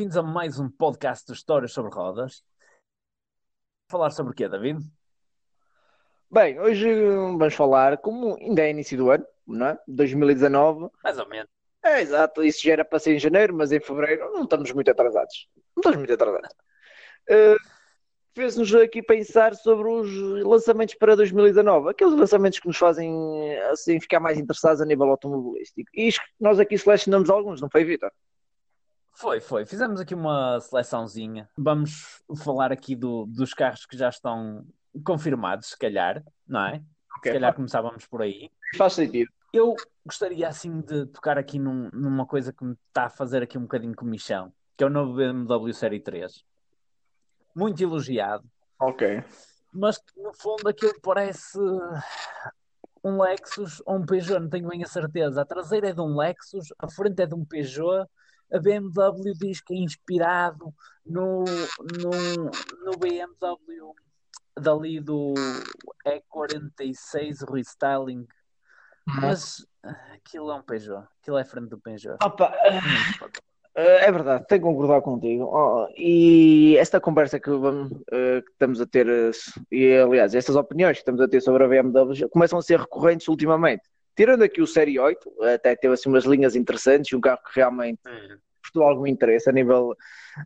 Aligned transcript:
bem-vindos 0.00 0.16
a 0.16 0.22
mais 0.22 0.58
um 0.58 0.70
podcast 0.70 1.26
de 1.26 1.34
histórias 1.34 1.72
sobre 1.72 1.92
rodas. 1.92 2.42
Falar 3.90 4.08
sobre 4.08 4.32
o 4.32 4.34
quê, 4.34 4.48
David? 4.48 4.80
Bem, 6.30 6.58
hoje 6.58 6.88
vamos 7.36 7.52
falar, 7.52 7.98
como 7.98 8.34
ainda 8.36 8.62
é 8.62 8.70
início 8.70 8.96
do 8.96 9.10
ano, 9.10 9.26
não 9.46 9.66
é? 9.66 9.78
2019. 9.86 10.88
Mais 11.04 11.18
ou 11.18 11.28
menos. 11.28 11.50
É, 11.84 12.00
exato, 12.00 12.42
isso 12.42 12.62
já 12.62 12.72
era 12.72 12.84
para 12.84 12.98
ser 12.98 13.14
em 13.14 13.18
janeiro, 13.18 13.54
mas 13.54 13.72
em 13.72 13.78
fevereiro 13.78 14.32
não 14.32 14.44
estamos 14.44 14.72
muito 14.72 14.90
atrasados. 14.90 15.46
Não 15.76 15.82
estamos 15.82 15.98
muito 15.98 16.14
atrasados. 16.14 16.48
Uh, 17.28 17.58
Fez-nos 18.34 18.74
aqui 18.76 19.02
pensar 19.02 19.54
sobre 19.54 19.86
os 19.86 20.42
lançamentos 20.42 20.94
para 20.94 21.14
2019, 21.14 21.90
aqueles 21.90 22.14
lançamentos 22.14 22.58
que 22.58 22.68
nos 22.68 22.78
fazem 22.78 23.54
assim 23.70 24.00
ficar 24.00 24.18
mais 24.18 24.38
interessados 24.38 24.80
a 24.80 24.86
nível 24.86 25.10
automobilístico. 25.10 25.90
E 25.94 26.08
nós 26.40 26.58
aqui 26.58 26.78
selecionamos 26.78 27.28
alguns, 27.28 27.60
não 27.60 27.68
foi, 27.68 27.84
Vitor? 27.84 28.10
Foi, 29.12 29.40
foi. 29.40 29.66
Fizemos 29.66 30.00
aqui 30.00 30.14
uma 30.14 30.60
seleçãozinha. 30.60 31.48
Vamos 31.56 32.22
falar 32.42 32.72
aqui 32.72 32.96
do, 32.96 33.26
dos 33.26 33.52
carros 33.52 33.84
que 33.86 33.96
já 33.96 34.08
estão 34.08 34.66
confirmados, 35.04 35.70
se 35.70 35.78
calhar, 35.78 36.22
não 36.46 36.66
é? 36.66 36.82
Okay. 37.18 37.32
Se 37.32 37.38
calhar 37.38 37.54
começávamos 37.54 38.06
por 38.06 38.22
aí. 38.22 38.50
Faz 38.76 38.94
sentido. 38.94 39.30
Eu 39.52 39.74
gostaria 40.06 40.48
assim 40.48 40.80
de 40.80 41.06
tocar 41.06 41.36
aqui 41.36 41.58
num, 41.58 41.90
numa 41.92 42.24
coisa 42.24 42.52
que 42.52 42.64
me 42.64 42.76
está 42.88 43.06
a 43.06 43.10
fazer 43.10 43.42
aqui 43.42 43.58
um 43.58 43.62
bocadinho 43.62 43.94
comichão, 43.94 44.52
que 44.76 44.84
é 44.84 44.86
o 44.86 44.90
novo 44.90 45.14
BMW 45.14 45.72
Série 45.74 46.00
3. 46.00 46.44
Muito 47.54 47.82
elogiado. 47.82 48.48
Ok. 48.78 49.22
Mas 49.72 49.98
que 49.98 50.20
no 50.20 50.32
fundo 50.32 50.68
aquilo 50.68 50.94
parece 51.02 51.58
um 53.02 53.20
Lexus 53.20 53.82
ou 53.84 53.96
um 53.96 54.06
Peugeot, 54.06 54.40
não 54.40 54.48
tenho 54.48 54.68
bem 54.68 54.82
a 54.82 54.86
certeza. 54.86 55.42
A 55.42 55.44
traseira 55.44 55.88
é 55.88 55.92
de 55.92 56.00
um 56.00 56.16
Lexus, 56.16 56.72
a 56.78 56.88
frente 56.88 57.20
é 57.20 57.26
de 57.26 57.34
um 57.34 57.44
Peugeot. 57.44 58.08
A 58.52 58.58
BMW 58.58 59.32
diz 59.38 59.60
que 59.60 59.74
é 59.74 59.76
inspirado 59.76 60.74
no, 61.06 61.44
no, 61.44 62.50
no 62.84 62.98
BMW 62.98 63.94
dali 64.58 65.00
do 65.00 65.34
E46 66.06 67.50
Restyling, 67.50 68.26
uhum. 69.08 69.20
mas 69.20 69.66
ah, 69.82 69.96
aquilo 70.14 70.50
é 70.50 70.54
um 70.56 70.62
Peugeot, 70.62 71.06
aquilo 71.20 71.38
é 71.38 71.44
frente 71.44 71.68
do 71.68 71.78
Peugeot. 71.78 72.18
Opa, 72.22 72.52
eh, 73.74 74.06
é 74.06 74.12
verdade, 74.12 74.46
tenho 74.46 74.60
que 74.60 74.66
concordar 74.66 75.00
contigo. 75.00 75.44
Oh, 75.44 75.88
e 75.96 76.76
esta 76.76 77.00
conversa 77.00 77.38
que, 77.38 77.50
vamos, 77.50 77.92
uh, 77.92 78.42
que 78.44 78.50
estamos 78.52 78.80
a 78.80 78.86
ter, 78.86 79.06
uh, 79.06 79.32
e 79.70 79.96
aliás, 79.96 80.34
estas 80.34 80.56
opiniões 80.56 80.96
que 80.96 81.02
estamos 81.02 81.20
a 81.20 81.28
ter 81.28 81.40
sobre 81.40 81.64
a 81.64 81.68
BMW 81.68 82.28
começam 82.30 82.58
a 82.58 82.62
ser 82.62 82.80
recorrentes 82.80 83.28
ultimamente. 83.28 83.82
Tirando 84.16 84.42
aqui 84.42 84.60
o 84.60 84.66
Série 84.66 84.98
8, 84.98 85.44
até 85.44 85.74
teve 85.76 85.94
assim 85.94 86.08
umas 86.08 86.24
linhas 86.24 86.54
interessantes, 86.56 87.12
um 87.12 87.20
carro 87.20 87.40
que 87.42 87.54
realmente 87.54 88.00
uhum. 88.06 88.38
prestou 88.60 88.82
algum 88.82 89.06
interesse 89.06 89.48
a 89.48 89.52
nível 89.52 89.94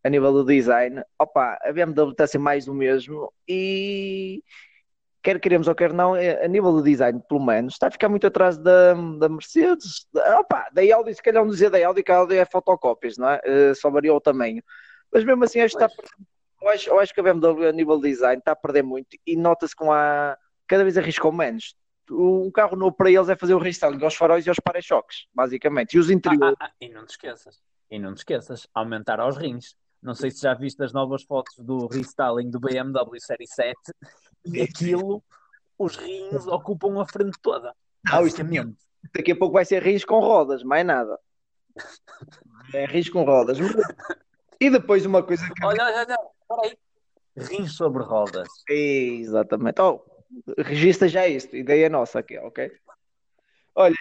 a 0.02 0.08
nível 0.08 0.32
do 0.32 0.44
design, 0.44 1.02
opa, 1.18 1.58
a 1.62 1.72
BMW 1.72 2.10
está 2.10 2.24
a 2.24 2.26
ser 2.26 2.38
mais 2.38 2.64
do 2.64 2.74
mesmo 2.74 3.32
e 3.48 4.42
quer 5.22 5.40
queremos 5.40 5.68
ou 5.68 5.74
quer 5.74 5.92
não, 5.92 6.14
é, 6.14 6.44
a 6.44 6.48
nível 6.48 6.72
do 6.72 6.82
design, 6.82 7.20
pelo 7.28 7.44
menos, 7.44 7.74
está 7.74 7.88
a 7.88 7.90
ficar 7.90 8.08
muito 8.08 8.26
atrás 8.26 8.58
da, 8.58 8.94
da 9.18 9.28
Mercedes, 9.28 10.06
opa, 10.38 10.68
da 10.72 10.82
Audi, 10.94 11.14
se 11.14 11.22
calhar 11.22 11.42
não 11.42 11.50
dizer 11.50 11.70
da 11.70 11.86
Audi, 11.86 12.02
que 12.02 12.12
a 12.12 12.16
Audi 12.16 12.36
é 12.36 12.44
fotocópias, 12.44 13.16
não 13.16 13.28
é? 13.28 13.40
Uh, 13.46 13.74
só 13.74 13.90
variou 13.90 14.16
o 14.16 14.20
tamanho. 14.20 14.62
Mas 15.12 15.24
mesmo 15.24 15.44
assim, 15.44 15.60
acho 15.60 15.76
que 15.76 15.84
está 15.84 15.94
eu 16.64 16.68
acho, 16.70 16.90
eu 16.90 16.98
acho 16.98 17.12
que 17.12 17.20
a 17.20 17.22
BMW 17.22 17.68
a 17.68 17.72
nível 17.72 18.00
de 18.00 18.08
design 18.08 18.38
está 18.38 18.52
a 18.52 18.56
perder 18.56 18.82
muito 18.82 19.18
e 19.26 19.36
nota-se 19.36 19.74
a 19.82 20.38
cada 20.66 20.82
vez 20.82 20.96
arriscam 20.96 21.30
menos. 21.30 21.76
Um 22.10 22.50
carro 22.50 22.76
novo 22.76 22.92
para 22.92 23.10
eles 23.10 23.28
é 23.28 23.36
fazer 23.36 23.54
o 23.54 23.58
restyling 23.58 24.02
aos 24.02 24.14
faróis 24.14 24.44
e 24.46 24.48
aos 24.48 24.60
para-choques, 24.60 25.26
basicamente. 25.34 25.94
E 25.94 25.98
os 25.98 26.10
interiores. 26.10 26.56
Ah, 26.60 26.66
ah, 26.66 26.70
ah, 26.70 26.76
e 26.80 26.88
não 26.88 27.06
te 27.06 27.10
esqueças, 27.10 27.62
e 27.90 27.98
não 27.98 28.14
te 28.14 28.18
esqueças, 28.18 28.68
aumentar 28.74 29.20
aos 29.20 29.36
rins. 29.36 29.74
Não 30.02 30.14
sei 30.14 30.30
se 30.30 30.42
já 30.42 30.52
viste 30.52 30.82
as 30.82 30.92
novas 30.92 31.22
fotos 31.22 31.56
do 31.58 31.86
restyling 31.86 32.50
do 32.50 32.60
BMW 32.60 33.18
Série 33.18 33.46
7 33.46 33.74
e 34.44 34.60
aquilo, 34.60 35.24
os 35.78 35.96
rins 35.96 36.46
ocupam 36.46 37.00
a 37.00 37.06
frente 37.06 37.38
toda. 37.40 37.74
Não, 38.04 38.26
isto 38.26 38.42
é 38.42 38.44
daqui 39.14 39.32
a 39.32 39.36
pouco 39.36 39.54
vai 39.54 39.64
ser 39.64 39.82
rins 39.82 40.04
com 40.04 40.20
rodas, 40.20 40.62
mais 40.62 40.84
nada. 40.84 41.18
É 42.74 42.84
rins 42.84 43.08
com 43.08 43.24
rodas. 43.24 43.58
E 44.60 44.70
depois 44.70 45.04
uma 45.06 45.22
coisa 45.22 45.42
que. 45.46 45.64
Olha, 45.64 45.84
olha, 45.84 45.96
olha, 45.98 46.18
peraí. 46.48 46.78
Rins 47.36 47.74
sobre 47.74 48.02
rodas. 48.02 48.48
Exatamente. 48.68 49.80
Oh, 49.80 50.04
registra 50.58 51.08
já 51.08 51.26
isto, 51.26 51.56
ideia 51.56 51.88
nossa 51.88 52.18
aqui, 52.18 52.38
ok? 52.38 52.70
Olha, 53.76 53.96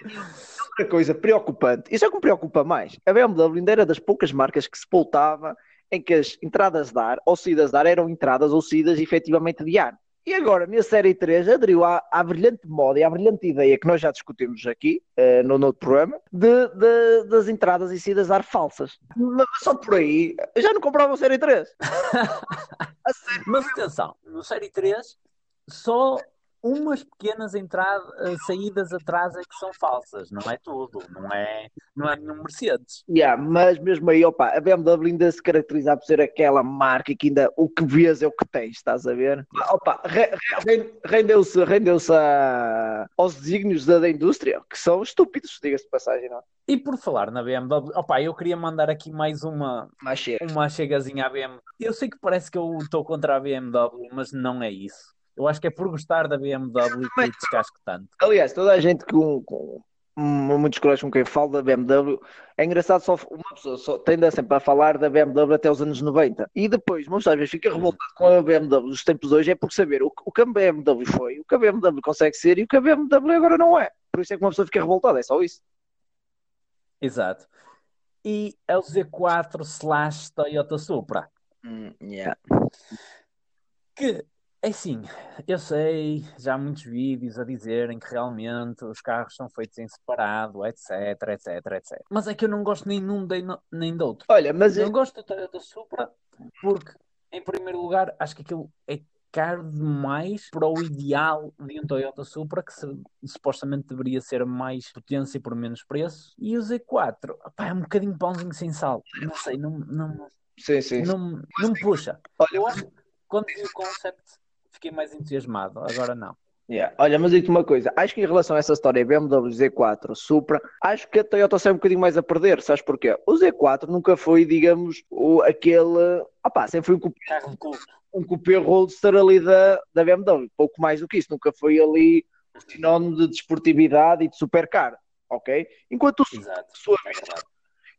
outra 0.70 0.86
coisa 0.88 1.16
preocupante, 1.16 1.94
isso 1.94 2.06
é 2.06 2.08
o 2.08 2.12
que 2.12 2.18
me 2.18 2.22
preocupa 2.22 2.64
mais. 2.64 3.00
A 3.06 3.14
BMW 3.14 3.58
ainda 3.58 3.72
era 3.72 3.86
das 3.86 4.00
poucas 4.00 4.32
marcas 4.32 4.68
que 4.68 4.78
se 4.78 4.86
voltava 4.92 5.56
em 5.92 6.02
que 6.02 6.14
as 6.14 6.38
entradas 6.42 6.92
de 6.92 7.00
ar 7.00 7.20
ou 7.26 7.36
saídas 7.36 7.72
de 7.72 7.78
ar 7.78 7.86
eram 7.86 8.10
entradas 8.10 8.52
ou 8.52 8.62
saídas 8.62 9.00
efetivamente 9.00 9.64
de 9.64 9.78
ar. 9.78 9.98
E 10.26 10.34
agora, 10.34 10.66
na 10.66 10.82
série 10.82 11.14
3, 11.14 11.50
aderiu 11.50 11.84
à, 11.84 12.02
à 12.10 12.24
brilhante 12.24 12.66
moda 12.66 12.98
e 12.98 13.04
à 13.04 13.10
brilhante 13.10 13.46
ideia 13.46 13.78
que 13.78 13.86
nós 13.86 14.00
já 14.00 14.10
discutimos 14.10 14.66
aqui 14.66 15.04
uh, 15.20 15.46
no 15.46 15.54
outro 15.66 15.80
programa 15.82 16.18
de, 16.32 16.68
de, 16.70 17.24
das 17.28 17.50
entradas 17.50 17.92
e 17.92 18.00
saídas 18.00 18.28
de 18.28 18.34
ar 18.34 18.44
falsas. 18.44 18.98
Mas 19.18 19.46
só 19.62 19.76
por 19.76 19.96
aí, 19.96 20.34
já 20.58 20.72
não 20.72 20.80
comprava 20.80 21.12
a 21.14 21.18
série 21.18 21.38
3. 21.38 21.68
Mas 23.46 23.68
atenção, 23.68 24.16
no 24.26 24.44
série 24.44 24.70
3 24.70 25.18
só 25.70 26.18
umas 26.64 27.04
pequenas 27.04 27.54
entradas, 27.54 28.10
eh, 28.22 28.38
saídas 28.48 28.94
atrás 28.94 29.36
é 29.36 29.42
que 29.42 29.56
são 29.60 29.72
falsas, 29.74 30.32
não 30.32 30.50
é 30.50 30.58
tudo, 30.64 31.04
não 31.10 31.30
é, 31.30 31.68
não 31.94 32.10
é 32.10 32.16
nenhum 32.16 32.36
Mercedes. 32.36 33.04
Yeah, 33.10 33.40
mas 33.42 33.78
mesmo 33.80 34.10
aí, 34.10 34.24
opa, 34.24 34.48
a 34.48 34.62
BMW 34.62 35.08
ainda 35.08 35.30
se 35.30 35.44
caracteriza 35.44 35.98
por 35.98 36.06
ser 36.06 36.22
aquela 36.22 36.64
marca 36.64 37.14
que 37.14 37.28
ainda 37.28 37.52
o 37.58 37.68
que 37.68 37.84
vês 37.84 38.22
é 38.22 38.28
o 38.28 38.32
que 38.32 38.46
tens, 38.46 38.78
estás 38.78 39.06
a 39.06 39.14
ver? 39.14 39.46
Opa, 39.72 40.02
rendeu-se 41.04 41.62
rendeu 41.66 41.98
aos 43.18 43.36
desígnios 43.36 43.86
da, 43.86 44.00
da, 44.00 44.10
indústria, 44.10 44.62
que 44.70 44.80
são 44.80 45.04
estúpidos, 45.04 45.60
diga-se 45.62 45.84
de 45.84 45.90
passagem, 45.90 46.30
não 46.30 46.38
é? 46.38 46.42
E 46.66 46.78
por 46.78 46.98
falar 46.98 47.30
na 47.30 47.44
BMW, 47.44 47.92
opa, 47.94 48.22
eu 48.22 48.34
queria 48.34 48.56
mandar 48.56 48.90
aqui 48.90 49.12
mais 49.12 49.44
uma, 49.44 49.90
uma 50.50 50.70
chegazinha 50.70 51.26
à 51.26 51.30
BMW. 51.30 51.60
Eu 51.78 51.92
sei 51.92 52.10
que 52.10 52.18
parece 52.22 52.50
que 52.50 52.58
eu 52.58 52.78
estou 52.78 53.04
contra 53.04 53.36
a 53.36 53.40
BMW, 53.40 54.08
mas 54.14 54.32
não 54.32 54.64
é 54.64 54.72
isso 54.72 55.14
eu 55.36 55.48
acho 55.48 55.60
que 55.60 55.68
é 55.68 55.72
por 55.72 55.90
gostar 55.90 56.28
da 56.28 56.38
BMW 56.38 57.10
que 57.16 57.30
descasco 57.32 57.80
tanto. 57.84 58.08
Aliás, 58.22 58.54
toda 58.54 58.72
a 58.72 58.80
gente 58.80 59.06
com, 59.06 59.42
com 59.44 59.82
muitos 60.16 60.80
colegas 60.80 61.02
com 61.02 61.10
quem 61.10 61.26
falo 61.26 61.52
da 61.52 61.62
BMW, 61.62 62.20
é 62.58 62.64
engraçado 62.64 63.02
só 63.02 63.16
uma 63.32 63.56
pessoa 63.56 63.78
só 63.78 63.98
tende 63.98 64.30
sempre 64.32 64.56
a 64.56 64.60
falar 64.60 64.98
da 64.98 65.10
BMW 65.10 65.54
até 65.54 65.72
os 65.72 65.82
anos 65.82 66.02
90 66.02 66.50
e 66.56 66.68
depois, 66.68 67.08
muitas 67.08 67.34
vezes, 67.36 67.50
fica 67.50 67.74
revoltado 67.74 68.14
com 68.16 68.28
a 68.28 68.42
BMW 68.42 68.90
dos 68.90 69.04
tempos 69.04 69.32
hoje 69.32 69.52
é 69.52 69.56
por 69.56 69.72
saber 69.72 70.04
o, 70.04 70.14
o 70.26 70.32
que 70.32 70.42
a 70.42 70.46
BMW 70.46 71.06
foi, 71.06 71.40
o 71.40 71.46
que 71.46 71.56
a 71.56 71.58
BMW 71.58 72.02
consegue 72.02 72.36
ser 72.36 72.60
e 72.60 72.64
o 72.64 72.68
que 72.68 72.78
a 72.78 72.82
BMW 72.82 73.32
agora 73.32 73.58
não 73.58 73.78
é. 73.78 73.90
Por 74.12 74.22
isso 74.22 74.34
é 74.34 74.38
que 74.38 74.44
uma 74.44 74.52
pessoa 74.52 74.68
fica 74.68 74.80
revoltada, 74.80 75.20
é 75.20 75.24
só 75.24 75.42
isso. 75.42 75.62
Exato. 77.02 77.48
E 78.24 78.56
é 78.68 78.78
o 78.78 78.82
Z4 78.82 79.62
slash 79.62 80.32
Toyota 80.32 80.78
Supra. 80.78 81.30
Mm, 81.64 81.92
yeah. 82.02 82.38
Que 83.96 84.26
é 84.64 84.72
sim, 84.72 85.02
eu 85.46 85.60
sei, 85.60 86.24
já 86.40 86.54
há 86.54 86.58
muitos 86.58 86.84
vídeos 86.84 87.38
a 87.38 87.44
dizerem 87.44 88.00
que 88.00 88.10
realmente 88.10 88.86
os 88.86 89.02
carros 89.02 89.36
são 89.36 89.50
feitos 89.50 89.78
em 89.78 89.90
separado, 89.90 90.66
etc, 90.66 90.90
etc, 91.28 91.48
etc. 91.74 92.02
Mas 92.10 92.30
é 92.30 92.34
que 92.34 92.46
eu 92.46 92.50
não 92.50 92.64
gosto 92.64 92.88
nem 92.88 93.02
de 93.02 93.12
um 93.12 93.28
nem 93.70 93.98
do 93.98 94.06
outro. 94.06 94.26
Olha, 94.30 94.54
mas 94.54 94.78
eu 94.78 94.90
gosto 94.90 95.16
do 95.16 95.24
Toyota 95.24 95.60
Supra 95.60 96.10
porque, 96.62 96.94
em 97.30 97.44
primeiro 97.44 97.82
lugar, 97.82 98.16
acho 98.18 98.38
que 98.38 98.42
aquilo 98.42 98.72
é 98.88 99.02
caro 99.34 99.70
demais 99.70 100.50
para 100.50 100.66
o 100.66 100.82
ideal 100.82 101.54
de 101.60 101.82
um 101.82 101.86
Toyota 101.86 102.24
Supra, 102.24 102.64
que 102.64 102.72
se, 102.72 102.88
supostamente 103.26 103.90
deveria 103.90 104.22
ser 104.22 104.46
mais 104.46 104.94
potência 104.94 105.42
por 105.42 105.56
menos 105.56 105.84
preço. 105.84 106.34
E 106.40 106.58
o 106.58 106.62
Z4, 106.62 107.32
opá, 107.46 107.68
é 107.68 107.74
um 107.74 107.82
bocadinho 107.82 108.18
pãozinho 108.18 108.54
sem 108.54 108.72
sal. 108.72 109.04
Não 109.22 109.34
sei, 109.34 109.58
não, 109.58 109.72
não, 109.72 110.28
sim, 110.58 110.80
sim. 110.80 111.02
não, 111.02 111.42
não 111.60 111.70
me 111.74 111.80
puxa. 111.82 112.18
Olha, 112.40 112.50
eu 112.54 112.66
acho 112.66 112.86
que 112.86 112.94
quando 113.28 113.48
vi 113.48 113.62
o 113.62 113.74
concept 113.74 114.43
fiquei 114.74 114.92
mais 114.92 115.14
entusiasmado, 115.14 115.80
agora 115.80 116.14
não. 116.16 116.36
Yeah. 116.70 116.96
Olha, 116.98 117.20
mas 117.20 117.32
digo-te 117.32 117.50
uma 117.50 117.64
coisa, 117.64 117.92
acho 117.96 118.16
que 118.16 118.22
em 118.22 118.26
relação 118.26 118.56
a 118.56 118.60
essa 118.60 118.72
história 118.72 119.06
BMW 119.06 119.50
Z4, 119.50 120.16
Supra, 120.16 120.62
acho 120.82 121.10
que 121.10 121.20
a 121.20 121.24
Toyota 121.24 121.60
sai 121.60 121.74
um 121.74 121.76
bocadinho 121.76 122.00
mais 122.00 122.18
a 122.18 122.24
perder, 122.24 122.62
sabes 122.62 122.82
porquê? 122.82 123.18
O 123.28 123.34
Z4 123.34 123.88
nunca 123.88 124.16
foi, 124.16 124.46
digamos, 124.46 125.04
o, 125.10 125.42
aquele. 125.42 126.24
Opá, 126.46 126.68
sempre 126.68 126.88
foi 126.88 126.96
um 126.96 127.00
cupê, 127.00 127.20
um 128.14 128.24
cupê 128.24 128.56
roadster 128.56 129.14
ali 129.16 129.40
da, 129.42 129.82
da 129.94 130.06
BMW, 130.06 130.50
pouco 130.56 130.82
mais 130.82 131.02
do 131.02 131.08
que 131.08 131.18
isso, 131.18 131.28
nunca 131.32 131.52
foi 131.52 131.80
ali 131.80 132.26
sinónimo 132.68 133.18
de 133.18 133.28
desportividade 133.28 134.24
e 134.24 134.30
de 134.30 134.38
supercar, 134.38 134.98
ok? 135.30 135.68
Enquanto 135.92 136.22
o 136.22 136.26
Exato. 136.34 136.78
sua 136.78 136.98
vez, 137.04 137.20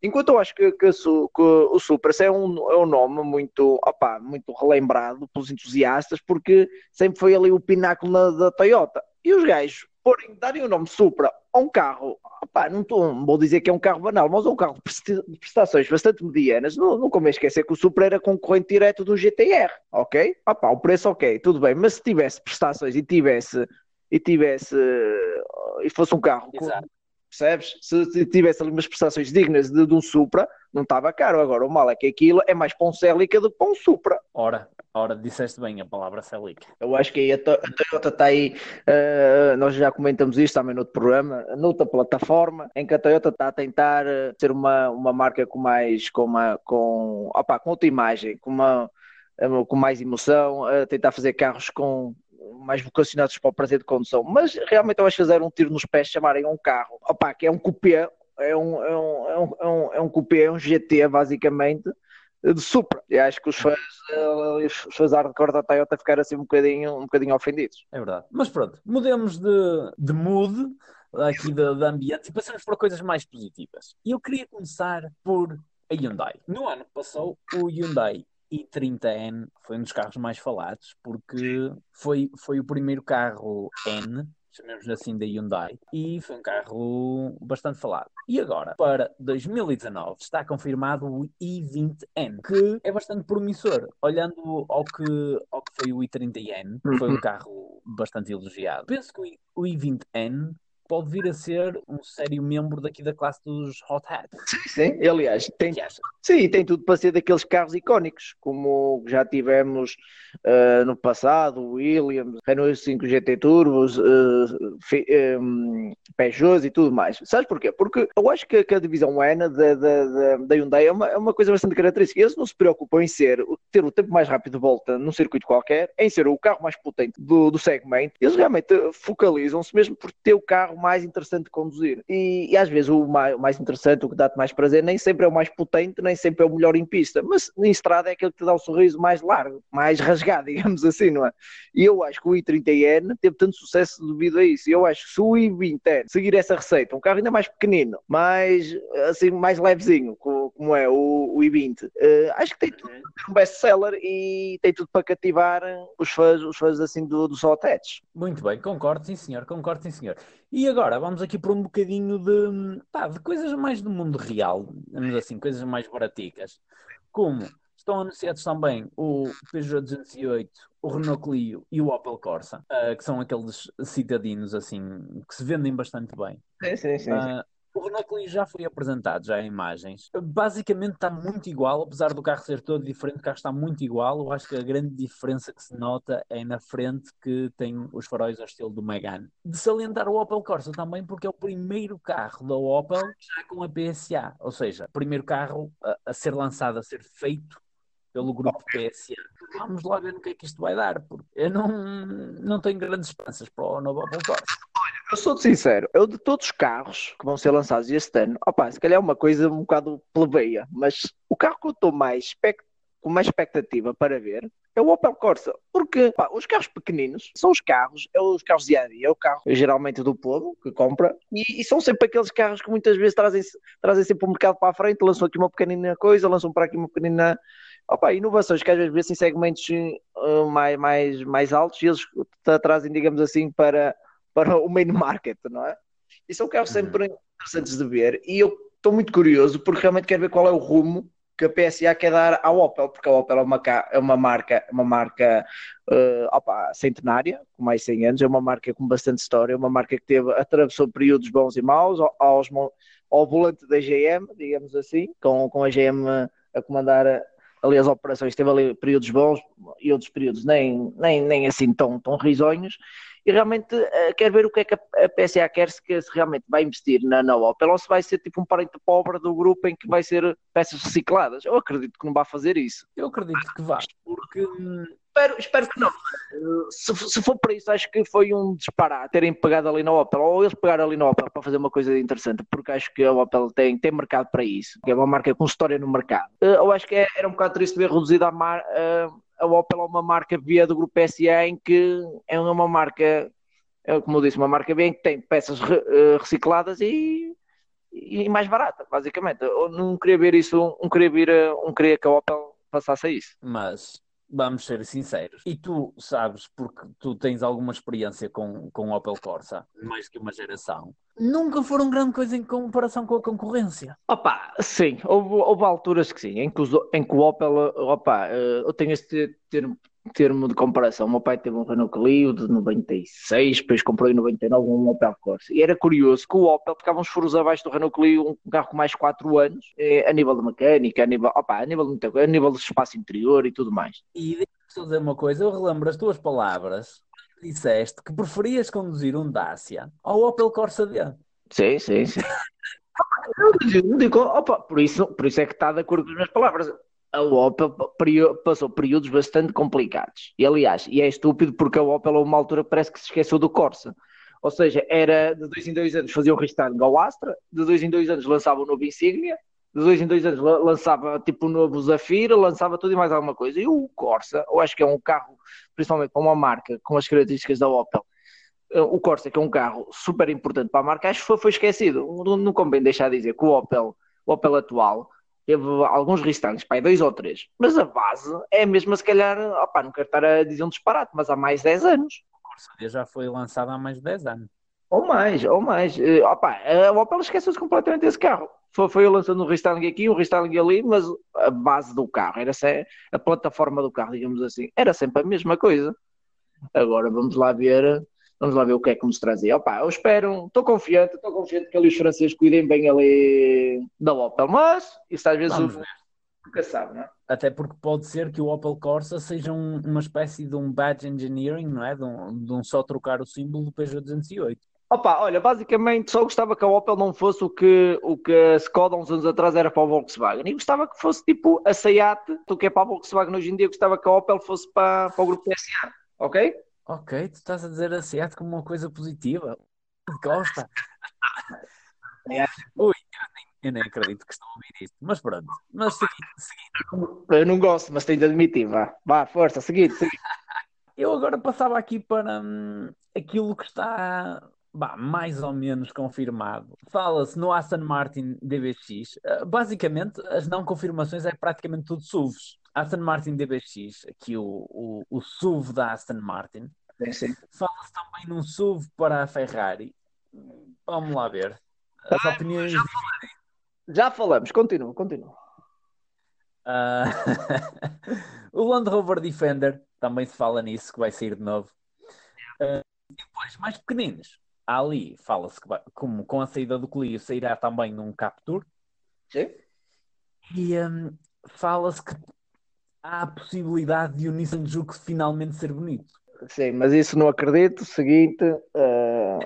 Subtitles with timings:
[0.05, 4.21] Enquanto eu acho que, que, que o Supra é um, é um nome muito, opa,
[4.21, 9.03] muito relembrado pelos entusiastas, porque sempre foi ali o pináculo na, da Toyota.
[9.25, 13.39] E os gajos, porem, darem o nome Supra a um carro, opá, não, tô, vou
[13.39, 16.99] dizer que é um carro banal, mas é um carro de prestações bastante medianas, não,
[16.99, 20.37] não convém esquecer que o Supra era concorrente direto do GTR, ok?
[20.47, 23.67] Opá, o preço ok, tudo bem, mas se tivesse prestações e tivesse
[24.11, 24.77] e tivesse
[25.83, 26.87] e fosse um carro Exato.
[27.37, 27.77] Percebes?
[27.81, 31.41] Se tivesse ali umas prestações dignas de, de um Supra, não estava caro.
[31.41, 33.75] Agora, o mal é que aquilo é mais para um Celica do que para um
[33.75, 34.21] Supra.
[34.33, 36.67] Ora, ora, disseste bem a palavra Celica.
[36.79, 38.55] Eu acho que aí a, Toyota está aí,
[38.89, 43.31] uh, nós já comentamos isto também no outro programa, noutra plataforma, em que a Toyota
[43.31, 47.71] está a tentar eh, ser uma, uma marca com mais, com, uma, com, opa, com
[47.71, 48.89] outra imagem, com uma
[49.39, 52.15] eh, com mais emoção, a tentar fazer carros com,
[52.61, 55.85] mais vocacionados para o prazer de condução, mas realmente eu acho fazer um tiro nos
[55.85, 58.09] pés chamarem um carro, opa, que é um coupé,
[58.39, 61.91] é um, é um, é um, é um, é um coupé, é um GT basicamente,
[62.53, 63.03] de Supra.
[63.09, 63.79] E acho que os fãs,
[64.11, 67.87] eh, os fãs hardcore da Toyota ficaram assim um bocadinho, um bocadinho ofendidos.
[67.91, 68.27] É verdade.
[68.31, 70.77] Mas pronto, mudemos de, de mood
[71.15, 73.95] aqui de, de ambiente e passamos para coisas mais positivas.
[74.05, 75.59] E eu queria começar por
[75.91, 76.35] a Hyundai.
[76.47, 82.31] No ano que passou, o Hyundai i30N foi um dos carros mais falados, porque foi,
[82.39, 88.11] foi o primeiro carro N, chamemos assim, da Hyundai, e foi um carro bastante falado.
[88.29, 93.89] E agora, para 2019, está confirmado o i20N, que é bastante promissor.
[94.01, 95.05] Olhando ao que,
[95.51, 97.21] ao que foi o i30N, foi um uhum.
[97.21, 98.87] carro bastante elogiado.
[98.87, 100.55] Penso que o i20N
[100.89, 104.39] pode vir a ser um sério membro daqui da classe dos Hot Hats.
[104.69, 105.09] Sim, sim.
[105.09, 105.73] aliás, tem,
[106.23, 109.97] sim, tem tudo para ser daqueles carros icónicos, como já tivemos
[110.47, 114.79] uh, no passado, Williams, Renault 5 GT Turbos, uh,
[115.41, 117.19] um, Peugeot e tudo mais.
[117.25, 117.73] Sabes porquê?
[117.73, 121.17] Porque eu acho que, que a divisão N da, da, da Hyundai é uma, é
[121.17, 122.21] uma coisa bastante característica.
[122.21, 125.47] Eles não se preocupam em ser, ter o tempo mais rápido de volta num circuito
[125.47, 128.15] qualquer, em ser o carro mais potente do, do segmento.
[128.21, 132.05] Eles realmente focalizam-se mesmo por ter o carro carro mais interessante de conduzir.
[132.09, 134.99] E, e às vezes o mais, o mais interessante, o que dá-te mais prazer, nem
[134.99, 138.11] sempre é o mais potente, nem sempre é o melhor em pista, mas em estrada
[138.11, 141.27] é aquele que te dá o um sorriso mais largo, mais rasgado, digamos assim, não
[141.27, 141.33] é?
[141.75, 144.69] E eu acho que o i30N teve tanto sucesso devido a isso.
[144.69, 147.99] E eu acho que se o i20N seguir essa receita, um carro ainda mais pequenino,
[148.09, 148.75] mais,
[149.09, 151.89] assim, mais levezinho, como é o, o i20, uh,
[152.37, 155.63] acho que tem tudo para ter um best-seller e tem tudo para cativar
[155.99, 158.03] os fãs, os fãs assim do, do Soltetes.
[158.15, 160.17] Muito bem, concordo, sim senhor, concordo, sim senhor.
[160.57, 164.73] E agora vamos aqui para um bocadinho de, pá, de coisas mais do mundo real,
[164.87, 166.61] vamos assim, coisas mais baraticas,
[167.11, 167.45] como
[167.77, 173.03] estão anunciados também o Peugeot 208, o Renault Clio e o Opel Corsa, uh, que
[173.03, 174.81] são aqueles citadinos assim
[175.29, 176.41] que se vendem bastante bem.
[176.63, 177.11] Sim, sim, sim.
[177.11, 177.43] Uh,
[177.75, 180.11] o Renault Clio já foi apresentado, já em imagens.
[180.23, 184.21] Basicamente está muito igual, apesar do carro ser todo diferente, o carro está muito igual.
[184.21, 188.07] Eu acho que a grande diferença que se nota é na frente que tem os
[188.07, 189.29] faróis ao estilo do Megane.
[189.45, 193.63] De salientar o Opel Corsa também, porque é o primeiro carro da Opel já com
[193.63, 197.64] a PSA, ou seja, primeiro carro a, a ser lançado, a ser feito
[198.15, 199.15] pelo grupo PSA.
[199.59, 202.79] Vamos lá ver no que é que isto vai dar, porque eu não, não tenho
[202.79, 204.45] grandes esperanças para o novo Opel Corsa.
[204.79, 208.39] Olha, eu sou sincero, eu de todos os carros que vão ser lançados este ano,
[208.47, 211.93] opa, se calhar é uma coisa um bocado plebeia, mas o carro que eu estou
[211.93, 212.35] mais
[213.01, 217.51] com mais expectativa para ver é o Opel Corsa, porque pá, os carros pequeninos são
[217.51, 221.15] os carros, é os carros a dia, é o carro geralmente do povo que compra,
[221.31, 223.43] e, e são sempre aqueles carros que muitas vezes trazem,
[223.81, 226.77] trazem sempre o mercado para a frente, lançam aqui uma pequenina coisa, lançam para aqui
[226.77, 227.39] uma pequenina
[227.89, 232.59] opa, inovações que às vezes em segmentos uh, mais, mais, mais altos e eles te
[232.61, 233.95] trazem, digamos assim, para,
[234.33, 235.77] para o main market, não é?
[236.29, 237.17] E são carros sempre uhum.
[237.37, 240.59] interessantes de ver e eu estou muito curioso porque realmente quero ver qual é o
[240.59, 243.61] rumo que a PSA quer dar à Opel, porque a Opel é uma,
[243.91, 245.45] é uma marca, uma marca
[245.91, 249.57] uh, opa, centenária, com mais de 100 anos, é uma marca com bastante história, é
[249.57, 252.49] uma marca que teve, atravessou períodos bons e maus, aos,
[253.11, 256.07] ao volante da GM, digamos assim, com, com a GM
[256.55, 257.21] a comandar
[257.65, 259.41] ali as operações teve ali períodos bons
[259.81, 262.77] e outros períodos nem, nem, nem assim tão, tão risonhos
[263.27, 264.79] e realmente uh, quero ver o que é que a,
[265.17, 268.19] PSA quer se, que, se realmente vai investir na, na Opel ou se vai ser
[268.19, 271.45] tipo um parente pobre do grupo em que vai ser peças recicladas.
[271.45, 272.87] Eu acredito que não vai fazer isso.
[272.97, 274.47] Eu acredito que vai, porque
[275.15, 275.91] espero, espero que não.
[276.71, 280.21] Se, se, for para isso, acho que foi um disparate terem pegado ali na Opel,
[280.21, 283.13] ou eles pegaram ali na Opel para fazer uma coisa interessante, porque acho que a
[283.13, 286.29] Opel tem, tem mercado para isso, que é uma marca com história no mercado.
[286.41, 288.65] Eh, eu acho que é, era um bocado triste ver reduzida a, mar,
[289.45, 293.31] a, Opel a uma marca via do grupo SA, em que é uma marca,
[293.85, 297.35] é, como eu disse, uma marca bem que tem peças re, uh, recicladas e
[297.95, 299.43] e mais barata, basicamente.
[299.43, 303.11] Eu não queria ver isso, não queria, vir, não queria que a Opel passasse a
[303.11, 303.37] isso.
[303.41, 305.43] Mas vamos ser sinceros.
[305.47, 310.33] E tu sabes, porque tu tens alguma experiência com, com Opel Corsa, mais que uma
[310.33, 313.97] geração, nunca foram grande coisa em comparação com a concorrência.
[314.09, 318.29] Opa, sim, houve, houve alturas que sim, em que, os, em que o Opel, opa,
[318.29, 319.79] eh, eu tenho este termo
[320.13, 324.15] termo de comparação, o meu pai teve um Renault Clio de 96, depois comprou em
[324.15, 325.53] 99 um Opel Corsa.
[325.53, 328.69] E era curioso que o Opel ficava uns furos abaixo do Renault Clio, um carro
[328.69, 332.21] com mais 4 anos, eh, a nível de mecânica, a nível, opa, a nível de
[332.21, 334.03] a nível de espaço interior e tudo mais.
[334.15, 337.01] E deixa-me dizer uma coisa, eu relembro as tuas palavras,
[337.43, 341.01] disseste que preferias conduzir um Dacia ao Opel Corsa D.
[341.51, 342.21] Sim, sim, sim.
[343.99, 346.73] Digo, opa, por, isso, por isso é que está de acordo com as minhas palavras
[347.15, 347.75] a Opel
[348.45, 350.35] passou períodos bastante complicados.
[350.39, 353.39] E aliás, e é estúpido porque a Opel a uma altura parece que se esqueceu
[353.39, 353.95] do Corsa.
[354.43, 357.83] Ou seja, era de dois em dois anos fazia o restyling ao Astra, de dois
[357.83, 359.39] em dois anos lançava o novo Insignia,
[359.75, 363.35] de dois em dois anos lançava tipo o novo Zafira, lançava tudo e mais alguma
[363.35, 363.59] coisa.
[363.59, 365.39] E o Corsa, eu acho que é um carro,
[365.75, 368.05] principalmente para uma marca com as características da Opel,
[368.73, 371.39] eh, o Corsa, que é um carro super importante para a marca, acho que foi,
[371.39, 372.07] foi esquecido.
[372.25, 375.09] Não, não convém deixar de dizer que o Opel, o Opel atual,
[375.47, 379.39] teve alguns restantes, pai, dois ou três, mas a base é a mesma, se calhar,
[379.39, 382.23] opa, não quero estar a dizer um disparate, mas há mais de 10 anos.
[382.33, 384.49] O Corsa já foi lançado há mais de 10 anos.
[384.91, 385.99] Ou mais, ou mais.
[385.99, 388.49] Eh, opa, a Opel esqueceu-se completamente desse carro.
[388.71, 391.05] Foi, foi lançando um restyling aqui, um restyling ali, mas
[391.37, 392.53] a base do carro, era
[393.13, 395.95] a plataforma do carro, digamos assim, era sempre a mesma coisa.
[396.73, 398.07] Agora vamos lá ver
[398.45, 399.57] Vamos lá ver o que é que nos trazia.
[399.57, 404.13] Opa, eu espero, estou confiante, estou confiante que ali os franceses cuidem bem ali da
[404.13, 405.81] Opel, mas isso às vezes o...
[406.45, 407.11] nunca sabe, não é?
[407.27, 411.09] Até porque pode ser que o Opel Corsa seja um, uma espécie de um badge
[411.09, 411.97] engineering, não é?
[411.97, 414.61] De um, de um só trocar o símbolo do Peugeot 208.
[414.91, 418.57] Opa, olha, basicamente só gostava que a Opel não fosse o que, o que a
[418.57, 420.47] Skoda uns anos atrás era para o Volkswagen.
[420.47, 423.57] E gostava que fosse tipo a Seat, o que é para a Volkswagen hoje em
[423.57, 426.55] dia, gostava que a Opel fosse para, para o grupo PSA, ok?
[426.87, 429.59] Ok, tu estás a dizer a SEAT como uma coisa positiva.
[430.23, 430.69] Gosta.
[432.29, 432.37] Ui,
[432.77, 432.93] eu
[433.35, 434.97] nem, eu nem acredito que estou a ouvir isto.
[435.01, 435.47] Mas pronto.
[435.73, 437.25] Mas seguinte, seguinte.
[437.31, 438.67] Eu não gosto, mas tenho de admitir.
[438.67, 440.21] Vá, vá força, seguinte, seguinte.
[440.97, 446.77] Eu agora passava aqui para hum, aquilo que está bah, mais ou menos confirmado.
[446.89, 449.17] Fala-se no Aston Martin DBX.
[449.17, 452.59] Uh, basicamente, as não confirmações é praticamente tudo SUVs.
[452.75, 456.69] Aston Martin DBX, aqui o, o, o SUV da Aston Martin.
[457.53, 459.95] Fala-se também num SUV para a Ferrari.
[460.85, 461.61] Vamos lá ver.
[462.11, 462.73] As ah, opiniões.
[462.73, 462.83] Já,
[463.89, 465.37] já falamos, continua, continua.
[466.67, 467.07] Uh...
[468.53, 471.71] o Land Rover Defender, também se fala nisso, que vai sair de novo.
[472.61, 474.41] Uh, depois, mais pequeninos.
[474.67, 478.67] Ali fala-se que vai, como com a saída do Clio sairá também num Captur.
[479.31, 479.55] Sim.
[480.55, 481.17] E um,
[481.47, 482.15] fala-se que
[483.05, 486.13] há a possibilidade de o Nissan Juke finalmente ser bonito.
[486.49, 487.85] Sim, mas isso não acredito.
[487.85, 489.39] Seguinte, uh...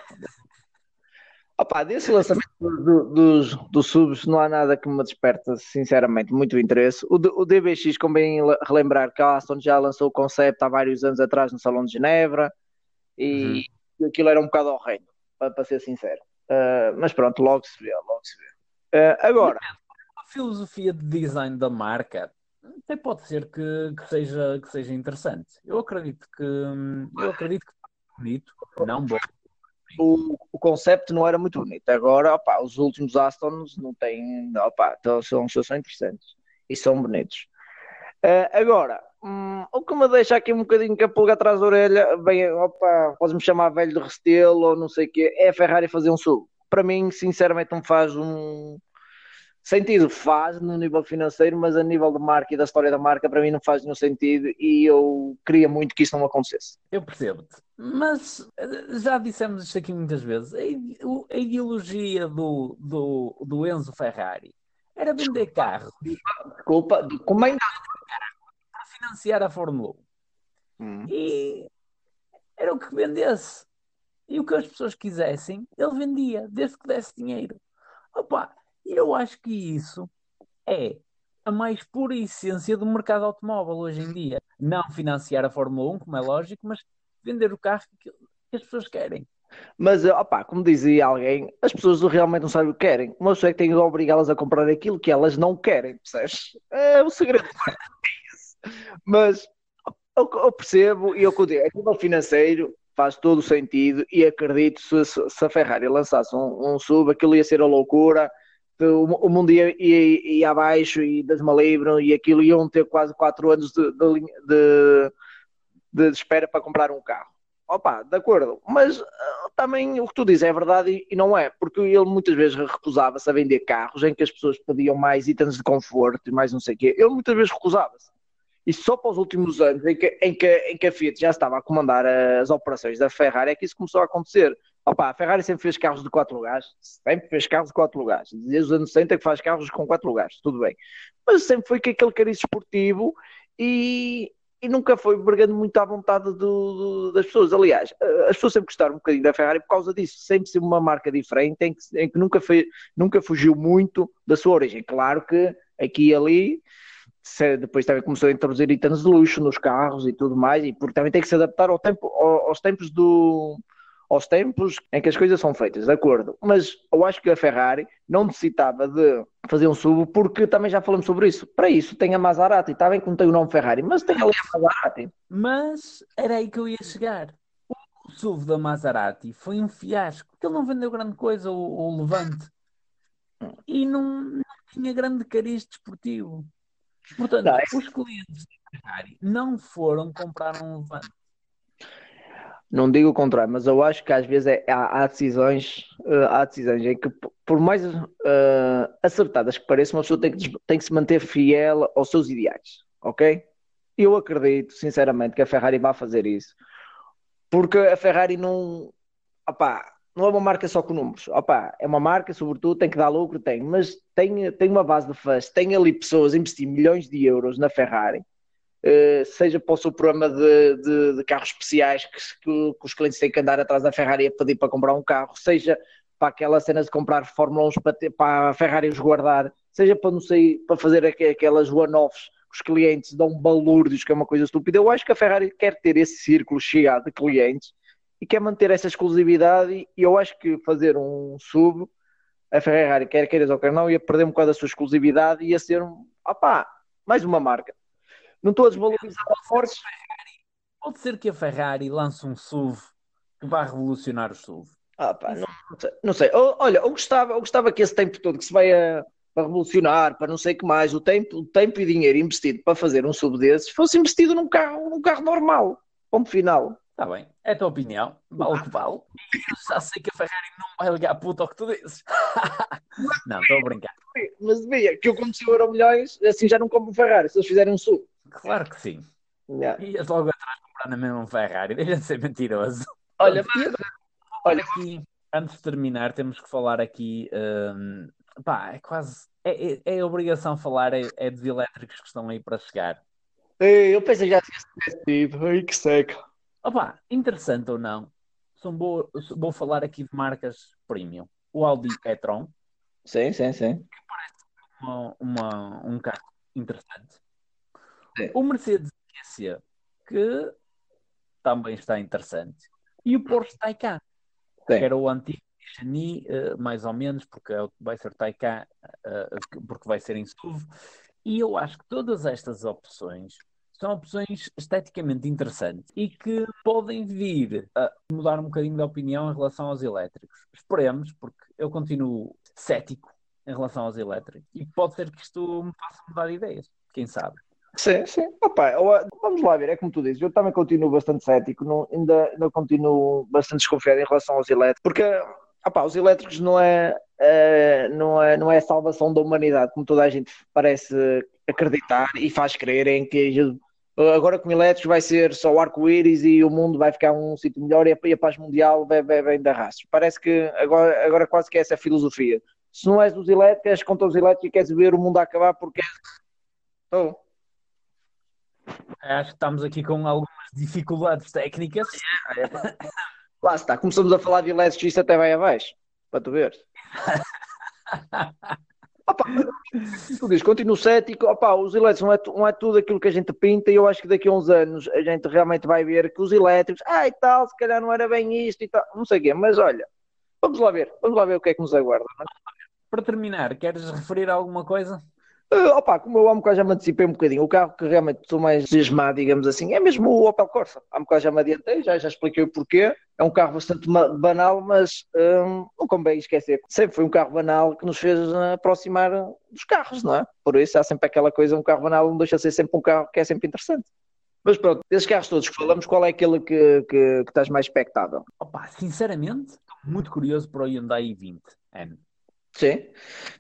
[1.60, 6.56] Opa, desse lançamento do, dos, dos subs não há nada que me desperta, sinceramente, muito
[6.56, 7.04] interesse.
[7.10, 11.18] O, o DBX, convém relembrar que a Aston já lançou o conceito há vários anos
[11.18, 12.52] atrás no Salão de Genebra
[13.16, 13.64] e
[14.00, 14.06] uhum.
[14.06, 16.20] aquilo era um bocado horrendo, para, para ser sincero.
[16.48, 18.46] Uh, mas pronto, logo se vê, logo se vê.
[18.96, 19.58] Uh, agora,
[20.16, 22.30] a filosofia de design da marca
[22.84, 25.48] até pode ser que, que, seja, que seja interessante.
[25.64, 27.72] Eu acredito que eu acredito que
[28.18, 28.52] bonito,
[28.86, 29.16] não bom.
[29.98, 31.88] O, o conceito não era muito bonito.
[31.88, 36.36] Agora, opa, os últimos Astons não têm, opa, então são, são interessantes
[36.68, 37.48] e são bonitos.
[38.24, 41.66] Uh, agora, hum, o que me deixa aqui um bocadinho com a pulga atrás da
[41.66, 45.54] orelha, bem, opa, podes-me chamar velho de Restelo ou não sei o quê, é a
[45.54, 46.48] Ferrari fazer um sul.
[46.68, 48.76] Para mim, sinceramente, não faz um,
[49.68, 53.28] Sentido faz no nível financeiro, mas a nível de marca e da história da marca,
[53.28, 56.78] para mim não faz nenhum sentido e eu queria muito que isso não acontecesse.
[56.90, 63.66] Eu percebo-te, mas eh, já dissemos isto aqui muitas vezes: a ideologia do, do, do
[63.66, 64.54] Enzo Ferrari
[64.96, 65.92] era vender carro.
[66.00, 67.06] Desculpa,
[67.44, 67.58] ainda.
[68.72, 69.94] Para financiar a Fórmula
[70.80, 70.82] 1.
[70.82, 71.06] Hum.
[71.10, 71.70] E
[72.56, 73.66] era o que vendesse.
[74.26, 77.60] E o que as pessoas quisessem, ele vendia, desde que desse dinheiro.
[78.14, 78.50] Opa,
[78.88, 80.08] e eu acho que isso
[80.66, 80.96] é
[81.44, 84.38] a mais pura essência do mercado automóvel hoje em dia.
[84.58, 86.82] Não financiar a Fórmula 1, como é lógico, mas
[87.22, 88.10] vender o carro que,
[88.56, 89.28] as pessoas querem.
[89.76, 93.14] Mas, opá, como dizia alguém, as pessoas realmente não sabem o que querem.
[93.20, 96.56] Uma pessoa é que tem de obrigá-las a comprar aquilo que elas não querem, percebes?
[96.70, 97.48] É o segredo.
[99.04, 99.46] Mas
[100.16, 104.80] eu, eu percebo e eu digo, a nível financeiro faz todo o sentido e acredito
[104.80, 108.30] se, se a Ferrari lançasse um, um sub, aquilo ia ser a loucura
[108.84, 113.50] o, o mundo ia, ia, ia abaixo e desmalibram e aquilo iam ter quase 4
[113.50, 115.12] anos de, de,
[115.92, 117.30] de, espera para comprar um carro.
[117.68, 119.04] Opa, de acordo, mas uh,
[119.54, 122.56] também o que tu dizes é verdade e, e não é, porque ele muitas vezes
[122.56, 126.50] recusava-se a vender carros em que as pessoas pediam mais itens de conforto e mais
[126.50, 126.94] não sei o quê.
[126.96, 128.08] Ele muitas vezes recusava-se.
[128.66, 131.30] E só para os últimos anos em que, em, que, em que a Fiat já
[131.30, 134.56] estava a comandar as operações da Ferrari é que isso começou a acontecer.
[134.88, 138.30] Opa, a Ferrari sempre fez carros de 4 lugares, sempre fez carros de 4 lugares.
[138.32, 140.74] Desde os anos 60 que faz carros com 4 lugares, tudo bem.
[141.26, 143.14] Mas sempre foi que aquele cariz esportivo
[143.58, 147.52] e, e nunca foi brigando muito à vontade do, do, das pessoas.
[147.52, 147.92] Aliás,
[148.28, 151.12] as pessoas sempre gostaram um bocadinho da Ferrari por causa disso, sempre ser uma marca
[151.12, 152.66] diferente, em que, em que nunca, foi,
[152.96, 154.82] nunca fugiu muito da sua origem.
[154.82, 156.62] Claro que aqui e ali
[157.60, 160.94] depois também começou a introduzir itens de luxo nos carros e tudo mais, e porque
[160.94, 163.58] também tem que se adaptar ao tempo, aos tempos do
[164.08, 166.36] aos tempos em que as coisas são feitas, de acordo.
[166.40, 170.80] Mas eu acho que a Ferrari não necessitava de fazer um sub, porque também já
[170.80, 171.46] falamos sobre isso.
[171.46, 174.16] Para isso tem a Maserati, está bem que não tem o nome Ferrari, mas tem
[174.16, 175.12] ali a Maserati.
[175.28, 177.34] Mas era aí que eu ia chegar.
[178.06, 182.00] O SUV da Maserati foi um fiasco, porque ele não vendeu grande coisa, o, o
[182.00, 182.48] Levante.
[183.66, 186.46] E não, não tinha grande cariz desportivo.
[187.16, 187.64] Portanto, não, é...
[187.74, 191.10] os clientes da Ferrari não foram comprar um Levante
[192.70, 196.26] não digo o contrário, mas eu acho que às vezes é, há, há, decisões, uh,
[196.28, 197.08] há decisões em que,
[197.46, 198.04] por mais uh,
[199.02, 202.84] acertadas que pareçam, uma pessoa tem que, tem que se manter fiel aos seus ideais,
[203.00, 203.42] ok?
[203.96, 206.54] Eu acredito, sinceramente, que a Ferrari vai fazer isso,
[207.50, 208.92] porque a Ferrari não,
[209.48, 212.98] opá, não é uma marca só com números, opá, é uma marca, sobretudo, tem que
[212.98, 216.68] dar lucro, tem, mas tem, tem uma base de fãs, tem ali pessoas a investir
[216.68, 218.24] milhões de euros na Ferrari eh,
[219.26, 223.18] seja para o seu programa de, de, de carros especiais que, que, que, os clientes
[223.18, 225.78] têm que andar atrás da Ferrari a pedir para comprar um carro, seja
[226.18, 229.94] para aquela cena de comprar Fórmula 1 para, ter, para a Ferrari os guardar, seja
[229.94, 234.26] para não sei, para fazer aquelas one-offs que os clientes dão balúrdios, que é uma
[234.26, 234.78] coisa estúpida.
[234.78, 237.72] Eu acho que a Ferrari quer ter esse círculo chegado de clientes
[238.20, 241.88] e quer manter essa exclusividade e eu acho que fazer um sub
[242.50, 245.50] a Ferrari, quer queiras ou quer não, ia perder um bocado da sua exclusividade e
[245.50, 246.66] ia ser um, opá,
[247.06, 247.74] mais uma marca.
[248.42, 249.76] Não estou a desvalorizar a força.
[250.80, 252.80] Pode ser que a Ferrari lance um SUV
[253.40, 254.68] que vá revolucionar o SUV.
[254.96, 255.90] Ah, pá, não, não sei.
[256.02, 256.30] Não sei.
[256.34, 260.18] Olha, eu gostava, eu gostava que esse tempo todo que se vai a, para revolucionar,
[260.18, 263.06] para não sei o que mais, o tempo, o tempo e dinheiro investido para fazer
[263.06, 265.80] um sub desses fosse investido num carro, num carro normal.
[266.10, 266.76] Ponto final.
[266.90, 268.94] Está bem, é a tua opinião, vale o que vale.
[268.94, 269.00] Eu
[269.70, 272.02] já sei que a Ferrari não vai ligar puto ao que tu dizes.
[273.28, 273.94] não, estou a brincar.
[274.40, 277.46] Mas devia, que eu como se euro milhões, assim já não compro Ferrari, se eles
[277.46, 278.04] fizerem um sub.
[278.30, 279.04] Claro que sim.
[279.48, 279.82] Yeah.
[279.82, 282.84] Ias logo atrás comprar na mesma Ferrari, deixa de ser mentiroso.
[283.18, 283.74] Olha, mas...
[284.44, 287.28] olha aqui, antes de terminar, temos que falar aqui.
[287.32, 288.08] Um,
[288.44, 289.26] pá, é quase.
[289.42, 293.02] É, é, é obrigação falar é, é, dos elétricos que estão aí para chegar.
[293.58, 295.46] Ei, eu pensei já tinha esquecido.
[295.46, 296.22] Ai, que seca.
[296.62, 298.10] Opa, interessante ou não,
[298.56, 301.28] são boa, vou falar aqui de marcas premium.
[301.52, 302.48] O Audi e-tron.
[303.04, 303.78] Sim, sim, sim.
[303.78, 304.44] Que parece
[304.82, 307.20] uma, uma, um carro interessante.
[308.34, 309.58] O Mercedes GC,
[310.06, 310.52] que
[311.42, 312.68] também está interessante.
[313.04, 314.00] E o Porsche Taycan,
[314.66, 318.66] que era o antigo Xani, uh, mais ou menos, porque é vai ser Taycan,
[319.06, 320.66] uh, porque vai ser em SUV.
[321.24, 323.36] E eu acho que todas estas opções
[323.78, 329.34] são opções esteticamente interessantes e que podem vir a mudar um bocadinho de opinião em
[329.34, 330.46] relação aos elétricos.
[330.52, 333.12] Esperemos, porque eu continuo cético
[333.46, 337.06] em relação aos elétricos e pode ser que isto me faça mudar de ideias, quem
[337.06, 337.36] sabe.
[337.76, 338.26] Sim, sim.
[338.42, 338.72] Opa,
[339.22, 342.50] vamos lá ver, é como tu dizes, eu também continuo bastante cético, não, ainda, ainda
[342.50, 345.04] continuo bastante desconfiado em relação aos elétricos, porque
[345.66, 349.86] opa, os elétricos não é, é, não, é, não é a salvação da humanidade, como
[349.86, 350.94] toda a gente parece
[351.48, 353.32] acreditar e faz crer em que
[354.14, 357.86] agora com elétricos vai ser só arco-íris e o mundo vai ficar um sítio melhor
[357.86, 359.42] e a paz mundial vem, vem, vem.
[359.90, 362.40] Parece que agora, agora quase que é essa a filosofia.
[362.72, 365.54] Se não és dos elétricos, és contra os elétricos e queres ver o mundo acabar
[365.54, 365.88] porque és...
[366.92, 367.27] Oh.
[369.00, 371.88] Acho que estamos aqui com algumas dificuldades técnicas.
[373.42, 375.74] Lá está, começamos a falar de elétricos e isso até vai abaixo,
[376.10, 376.52] para tu ver.
[379.08, 379.24] Opa,
[380.20, 383.10] tu dizes, continuo cético, opa, os elétricos não é, não é tudo aquilo que a
[383.10, 386.12] gente pinta e eu acho que daqui a uns anos a gente realmente vai ver
[386.12, 389.06] que os elétricos, ah e tal, se calhar não era bem isto e tal, não
[389.06, 389.86] sei o quê, mas olha,
[390.42, 392.04] vamos lá ver, vamos lá ver o que é que nos aguarda.
[392.20, 392.24] É?
[392.90, 395.02] Para terminar, queres referir alguma coisa?
[395.50, 397.86] Uh, opa, como eu há um bocado já me antecipei um bocadinho, o carro que
[397.86, 400.82] realmente estou mais desmado, digamos assim, é mesmo o Opel Corsa.
[400.90, 402.94] Há um bocado já me adiantei, já, já expliquei o porquê.
[403.16, 406.60] é um carro bastante banal, mas um, não convém esquecer.
[406.68, 408.18] Sempre foi um carro banal que nos fez
[408.52, 409.10] aproximar
[409.50, 410.26] dos carros, não é?
[410.44, 412.82] Por isso há sempre aquela coisa, um carro banal não deixa de ser sempre um
[412.82, 413.86] carro que é sempre interessante.
[414.44, 417.66] Mas pronto, desses carros todos que falamos, qual é aquele que, que, que estás mais
[417.66, 418.22] expectável?
[418.38, 421.96] Opa, sinceramente, muito curioso para o Hyundai i20N.
[422.52, 422.86] Sim,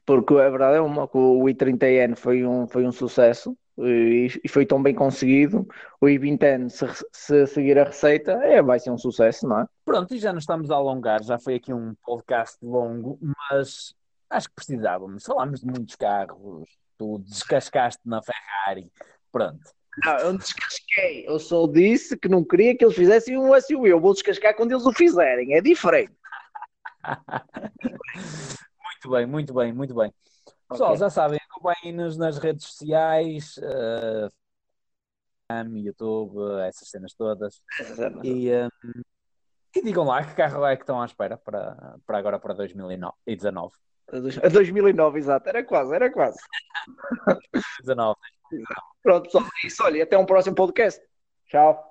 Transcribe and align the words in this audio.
porque 0.04 0.34
a 0.34 0.48
verdade 0.48 0.76
é 0.76 0.80
uma, 0.80 1.08
que 1.08 1.16
o 1.16 1.42
i30N 1.44 2.16
foi 2.16 2.44
um, 2.46 2.68
foi 2.68 2.86
um 2.86 2.92
sucesso 2.92 3.56
e, 3.78 4.28
e 4.44 4.48
foi 4.48 4.66
tão 4.66 4.82
bem 4.82 4.94
conseguido. 4.94 5.66
O 6.00 6.06
i20N, 6.06 6.68
se, 6.68 6.86
se 7.12 7.46
seguir 7.46 7.78
a 7.78 7.84
receita, 7.84 8.32
é, 8.44 8.62
vai 8.62 8.78
ser 8.78 8.90
um 8.90 8.98
sucesso, 8.98 9.48
não 9.48 9.60
é? 9.60 9.66
Pronto, 9.84 10.14
e 10.14 10.18
já 10.18 10.32
nos 10.32 10.42
estamos 10.42 10.70
a 10.70 10.76
alongar, 10.76 11.22
já 11.22 11.38
foi 11.38 11.54
aqui 11.56 11.72
um 11.72 11.94
podcast 12.04 12.56
longo, 12.62 13.18
mas 13.20 13.94
acho 14.30 14.48
que 14.48 14.54
precisávamos. 14.54 15.24
Falámos 15.24 15.60
de 15.60 15.66
muitos 15.66 15.96
carros, 15.96 16.68
tu 16.96 17.18
descascaste 17.20 18.00
na 18.04 18.20
Ferrari, 18.22 18.90
pronto. 19.32 19.60
Não, 20.04 20.16
eu 20.18 20.32
não 20.32 20.38
descasquei. 20.38 21.26
Eu 21.26 21.40
só 21.40 21.66
disse 21.66 22.16
que 22.16 22.28
não 22.28 22.44
queria 22.44 22.76
que 22.76 22.84
eles 22.84 22.94
fizessem 22.94 23.36
um 23.36 23.52
SUV. 23.60 23.88
Eu 23.88 24.00
vou 24.00 24.12
descascar 24.12 24.54
quando 24.54 24.70
eles 24.70 24.86
o 24.86 24.92
fizerem. 24.92 25.54
É 25.54 25.60
diferente. 25.60 26.12
muito 28.98 29.10
bem, 29.10 29.26
muito 29.26 29.54
bem, 29.54 29.72
muito 29.72 29.94
bem. 29.94 30.12
Pessoal, 30.68 30.90
okay. 30.90 31.00
já 31.00 31.10
sabem, 31.10 31.38
acompanhem-nos 31.48 32.18
nas 32.18 32.38
redes 32.38 32.66
sociais, 32.66 33.56
uh, 33.58 34.30
YouTube, 35.76 36.60
essas 36.66 36.88
cenas 36.90 37.14
todas. 37.14 37.62
E, 38.22 38.50
um, 38.50 38.68
e 39.74 39.82
digam 39.82 40.04
lá 40.04 40.24
que 40.24 40.34
carro 40.34 40.66
é 40.66 40.76
que 40.76 40.82
estão 40.82 41.00
à 41.00 41.06
espera 41.06 41.36
para, 41.38 41.96
para 42.04 42.18
agora, 42.18 42.38
para 42.38 42.54
2019. 42.54 43.72
A 44.42 44.48
2009, 44.48 45.18
exato. 45.18 45.48
Era 45.48 45.64
quase, 45.64 45.94
era 45.94 46.10
quase. 46.10 46.38
19. 47.80 48.16
Pronto, 49.02 49.24
pessoal, 49.24 49.44
é 49.44 49.66
isso. 49.66 49.82
Olha, 49.82 50.02
até 50.02 50.18
um 50.18 50.26
próximo 50.26 50.54
podcast. 50.56 51.00
Tchau. 51.46 51.87